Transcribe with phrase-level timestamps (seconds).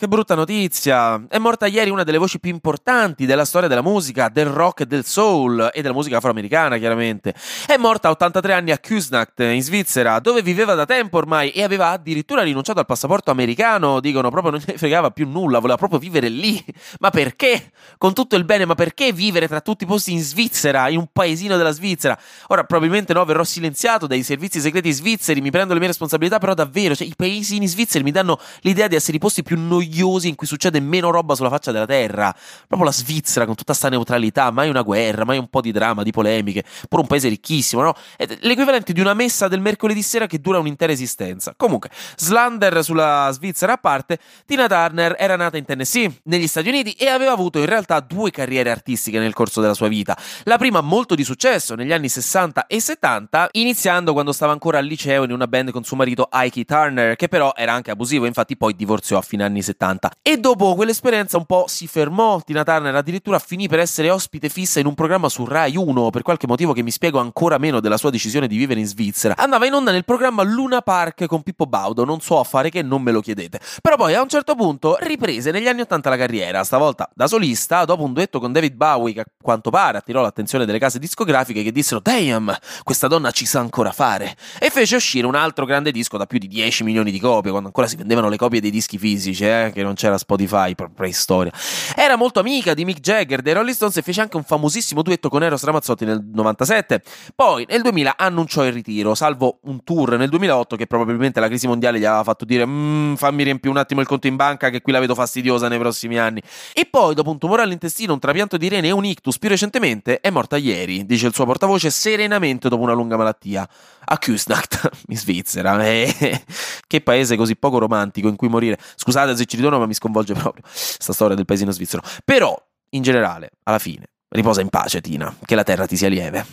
[0.00, 1.26] Che brutta notizia!
[1.28, 4.86] È morta ieri una delle voci più importanti della storia della musica, del rock e
[4.86, 7.34] del soul e della musica afroamericana, chiaramente.
[7.66, 11.62] È morta a 83 anni a Kusnacht, in Svizzera, dove viveva da tempo ormai e
[11.62, 14.00] aveva addirittura rinunciato al passaporto americano.
[14.00, 16.64] Dicono proprio non ne fregava più nulla, voleva proprio vivere lì.
[17.00, 17.70] Ma perché?
[17.98, 21.08] Con tutto il bene, ma perché vivere tra tutti i posti in Svizzera, in un
[21.12, 22.18] paesino della Svizzera?
[22.46, 26.54] Ora, probabilmente no, verrò silenziato dai servizi segreti svizzeri, mi prendo le mie responsabilità, però
[26.54, 30.28] davvero, cioè, i paesini svizzeri mi danno l'idea di essere i posti più noiosi noiosi
[30.28, 32.34] in cui succede meno roba sulla faccia della terra.
[32.66, 36.02] Proprio la Svizzera con tutta sta neutralità, mai una guerra, mai un po' di dramma,
[36.02, 36.64] di polemiche.
[36.88, 37.94] Pure un paese ricchissimo, no?
[38.16, 41.54] È l'equivalente di una messa del mercoledì sera che dura un'intera esistenza.
[41.56, 46.92] Comunque, Slander sulla Svizzera a parte, Tina Turner era nata in Tennessee, negli Stati Uniti,
[46.92, 50.16] e aveva avuto in realtà due carriere artistiche nel corso della sua vita.
[50.44, 54.86] La prima molto di successo negli anni 60 e 70, iniziando quando stava ancora al
[54.86, 58.56] liceo in una band con suo marito Ike Turner, che però era anche abusivo, infatti
[58.56, 59.79] poi divorziò a fine anni 70.
[59.80, 60.10] 70.
[60.20, 62.40] E dopo quell'esperienza un po' si fermò.
[62.44, 66.20] Tina Turner addirittura finì per essere ospite fissa in un programma su Rai 1, per
[66.20, 69.36] qualche motivo che mi spiego ancora meno della sua decisione di vivere in Svizzera.
[69.38, 72.82] Andava in onda nel programma Luna Park con Pippo Baudo, non so a fare che
[72.82, 73.58] non me lo chiedete.
[73.80, 77.86] Però poi a un certo punto riprese negli anni 80 la carriera, stavolta da solista,
[77.86, 81.62] dopo un duetto con David Bowie che a quanto pare attirò l'attenzione delle case discografiche
[81.62, 85.90] che dissero "Damn, questa donna ci sa ancora fare" e fece uscire un altro grande
[85.90, 88.70] disco da più di 10 milioni di copie, quando ancora si vendevano le copie dei
[88.70, 91.52] dischi fisici, eh che non c'era Spotify, preistoria.
[91.94, 95.28] Era molto amica di Mick Jagger dei Rolling Stones e fece anche un famosissimo duetto
[95.28, 97.02] con Eros Ramazzotti nel 97.
[97.34, 101.66] Poi nel 2000 annunciò il ritiro, salvo un tour nel 2008 che probabilmente la crisi
[101.66, 104.80] mondiale gli aveva fatto dire mmm, fammi riempire un attimo il conto in banca che
[104.80, 106.42] qui la vedo fastidiosa nei prossimi anni.
[106.72, 110.20] E poi dopo un tumore all'intestino, un trapianto di rene e un ictus più recentemente
[110.20, 113.68] è morta ieri, dice il suo portavoce serenamente dopo una lunga malattia.
[114.12, 115.84] A Kusnacht, in Svizzera.
[115.84, 116.42] Eh,
[116.86, 118.78] che paese così poco romantico in cui morire.
[118.96, 122.02] Scusate se ci ritorno, ma mi sconvolge proprio sta storia del paesino svizzero.
[122.24, 122.56] Però,
[122.90, 125.34] in generale, alla fine, riposa in pace, Tina.
[125.44, 126.44] Che la terra ti sia lieve.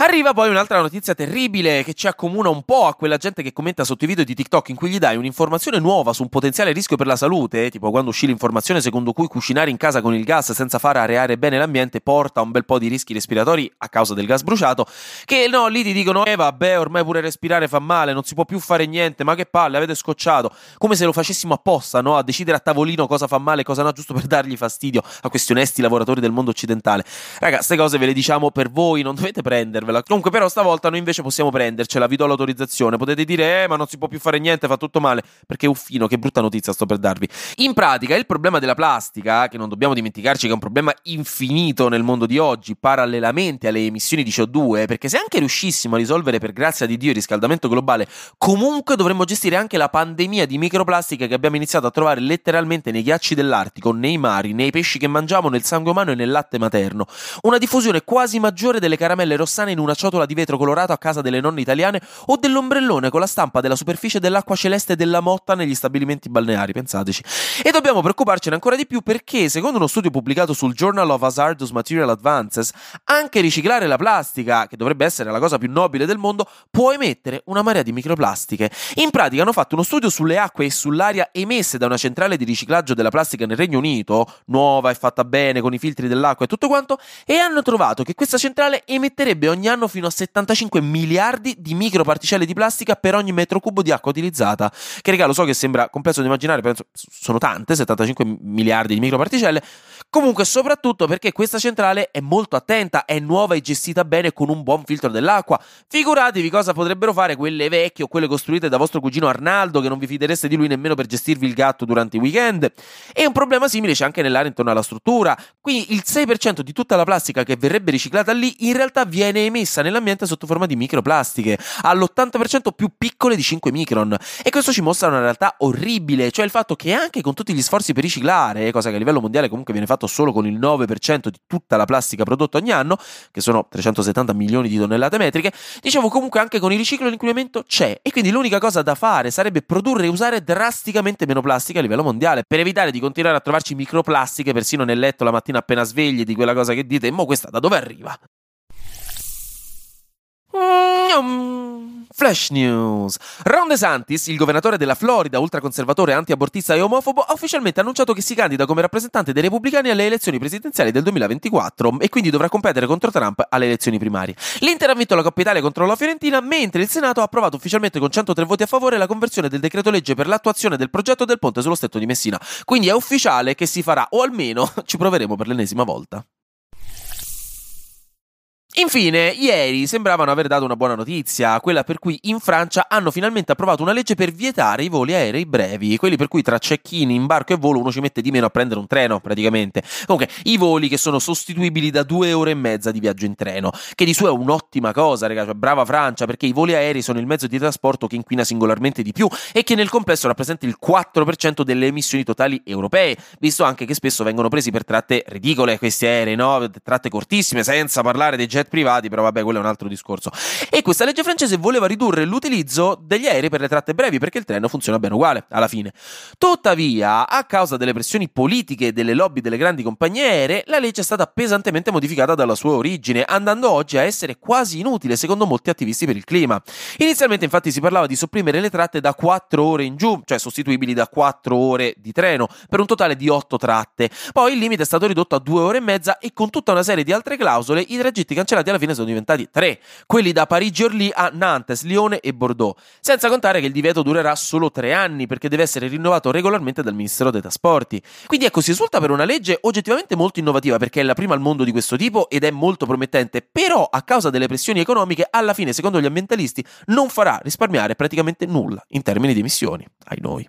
[0.00, 3.82] Arriva poi un'altra notizia terribile che ci accomuna un po' a quella gente che commenta
[3.82, 6.96] sotto i video di TikTok in cui gli dai un'informazione nuova su un potenziale rischio
[6.96, 10.52] per la salute, tipo quando uscì l'informazione secondo cui cucinare in casa con il gas
[10.52, 14.26] senza far areare bene l'ambiente porta un bel po' di rischi respiratori a causa del
[14.26, 14.86] gas bruciato,
[15.24, 18.44] che no, lì ti dicono "Eh vabbè, ormai pure respirare fa male, non si può
[18.44, 22.22] più fare niente, ma che palle, avete scocciato", come se lo facessimo apposta, no, a
[22.22, 25.50] decidere a tavolino cosa fa male e cosa no, giusto per dargli fastidio a questi
[25.50, 27.04] onesti lavoratori del mondo occidentale.
[27.40, 30.02] Raga, queste cose ve le diciamo per voi, non dovete prenderle prendervela.
[30.02, 32.06] Comunque, però, stavolta noi invece possiamo prendercela.
[32.06, 32.96] Vi do l'autorizzazione.
[32.96, 35.22] Potete dire, eh, ma non si può più fare niente, fa tutto male.
[35.46, 37.28] Perché uffino, che brutta notizia sto per darvi.
[37.56, 41.88] In pratica, il problema della plastica, che non dobbiamo dimenticarci che è un problema infinito
[41.88, 46.38] nel mondo di oggi, parallelamente alle emissioni di CO2, perché se anche riuscissimo a risolvere
[46.38, 48.06] per grazia di Dio il riscaldamento globale,
[48.36, 53.02] comunque dovremmo gestire anche la pandemia di microplastiche che abbiamo iniziato a trovare letteralmente nei
[53.02, 57.06] ghiacci dell'Artico, nei mari, nei pesci che mangiamo, nel sangue umano e nel latte materno.
[57.42, 61.20] Una diffusione quasi maggiore delle caramelle rossane in una ciotola di vetro colorato a casa
[61.20, 65.74] delle nonne italiane o dell'ombrellone con la stampa della superficie dell'acqua celeste della motta negli
[65.74, 67.22] stabilimenti balneari, pensateci.
[67.62, 71.70] E dobbiamo preoccuparcene ancora di più perché, secondo uno studio pubblicato sul Journal of Hazardous
[71.70, 72.72] Material Advances,
[73.04, 77.42] anche riciclare la plastica, che dovrebbe essere la cosa più nobile del mondo, può emettere
[77.46, 78.70] una marea di microplastiche.
[78.96, 82.44] In pratica hanno fatto uno studio sulle acque e sull'aria emesse da una centrale di
[82.44, 86.48] riciclaggio della plastica nel Regno Unito, nuova e fatta bene con i filtri dell'acqua e
[86.48, 90.80] tutto quanto, e hanno trovato che questa centrale emetterebbe ogni anno fino a a 75
[90.80, 94.70] miliardi di microparticelle di plastica per ogni metro cubo di acqua utilizzata.
[95.00, 99.62] Che regalo, so che sembra complesso da immaginare, penso sono tante, 75 miliardi di microparticelle.
[100.10, 104.62] Comunque, soprattutto perché questa centrale è molto attenta, è nuova e gestita bene con un
[104.62, 105.60] buon filtro dell'acqua.
[105.86, 109.98] Figuratevi cosa potrebbero fare quelle vecchie o quelle costruite da vostro cugino Arnaldo, che non
[109.98, 112.72] vi fidereste di lui nemmeno per gestirvi il gatto durante i weekend.
[113.12, 115.36] E un problema simile c'è anche nell'area intorno alla struttura.
[115.60, 119.82] Quindi il 6% di tutta la plastica che verrebbe riciclata lì in realtà viene emessa
[119.82, 124.16] nell'ambiente sotto forma di microplastiche, all'80% più piccole di 5 micron.
[124.42, 127.62] E questo ci mostra una realtà orribile, cioè il fatto che anche con tutti gli
[127.62, 131.28] sforzi per riciclare, cosa che a livello mondiale comunque viene fatto solo con il 9%
[131.28, 132.96] di tutta la plastica prodotta ogni anno,
[133.30, 137.98] che sono 370 milioni di tonnellate metriche, dicevo comunque anche con il riciclo l'inquinamento c'è
[138.02, 142.02] e quindi l'unica cosa da fare sarebbe produrre e usare drasticamente meno plastica a livello
[142.02, 146.24] mondiale per evitare di continuare a trovarci microplastiche persino nel letto la mattina appena svegli
[146.24, 148.18] di quella cosa che dite, ma questa da dove arriva?
[151.20, 153.16] Mm, Flash News.
[153.44, 158.34] Ron DeSantis, il governatore della Florida, ultraconservatore, antiabortista e omofobo, ha ufficialmente annunciato che si
[158.34, 163.10] candida come rappresentante dei repubblicani alle elezioni presidenziali del 2024 e quindi dovrà competere contro
[163.10, 164.34] Trump alle elezioni primarie.
[164.60, 167.98] L'Inter ha vinto la Coppa Italia contro la Fiorentina, mentre il Senato ha approvato ufficialmente
[167.98, 171.38] con 103 voti a favore la conversione del decreto legge per l'attuazione del progetto del
[171.38, 172.40] ponte sullo stretto di Messina.
[172.64, 176.24] Quindi è ufficiale che si farà, o almeno ci proveremo per l'ennesima volta.
[178.78, 183.50] Infine, ieri sembravano aver dato una buona notizia, quella per cui in Francia hanno finalmente
[183.50, 187.54] approvato una legge per vietare i voli aerei brevi, quelli per cui tra cecchini, imbarco
[187.54, 189.82] e volo uno ci mette di meno a prendere un treno, praticamente.
[190.06, 193.72] Comunque, i voli che sono sostituibili da due ore e mezza di viaggio in treno,
[193.96, 197.18] che di suo è un'ottima cosa, ragazzi, cioè, brava Francia, perché i voli aerei sono
[197.18, 200.76] il mezzo di trasporto che inquina singolarmente di più e che nel complesso rappresenta il
[200.80, 206.06] 4% delle emissioni totali europee, visto anche che spesso vengono presi per tratte ridicole questi
[206.06, 206.64] aerei, no?
[206.84, 210.30] Tratte cortissime, senza parlare dei jet privati, però vabbè, quello è un altro discorso.
[210.70, 214.44] E questa legge francese voleva ridurre l'utilizzo degli aerei per le tratte brevi, perché il
[214.44, 215.92] treno funziona bene uguale, alla fine.
[216.36, 221.00] Tuttavia, a causa delle pressioni politiche e delle lobby delle grandi compagnie aeree, la legge
[221.00, 225.70] è stata pesantemente modificata dalla sua origine, andando oggi a essere quasi inutile, secondo molti
[225.70, 226.60] attivisti per il clima.
[226.98, 230.94] Inizialmente, infatti, si parlava di sopprimere le tratte da 4 ore in giù, cioè sostituibili
[230.94, 234.10] da 4 ore di treno, per un totale di 8 tratte.
[234.32, 236.82] Poi il limite è stato ridotto a 2 ore e mezza e con tutta una
[236.82, 240.46] serie di altre clausole i tragitti cancellati cancellati alla fine sono diventati tre, quelli da
[240.46, 245.26] Parigi-Orly a Nantes, Lione e Bordeaux, senza contare che il divieto durerà solo tre anni
[245.26, 248.02] perché deve essere rinnovato regolarmente dal Ministero dei Trasporti.
[248.26, 251.40] Quindi ecco, si risulta per una legge oggettivamente molto innovativa perché è la prima al
[251.40, 255.54] mondo di questo tipo ed è molto promettente, però a causa delle pressioni economiche alla
[255.54, 260.48] fine, secondo gli ambientalisti, non farà risparmiare praticamente nulla in termini di emissioni, ai noi.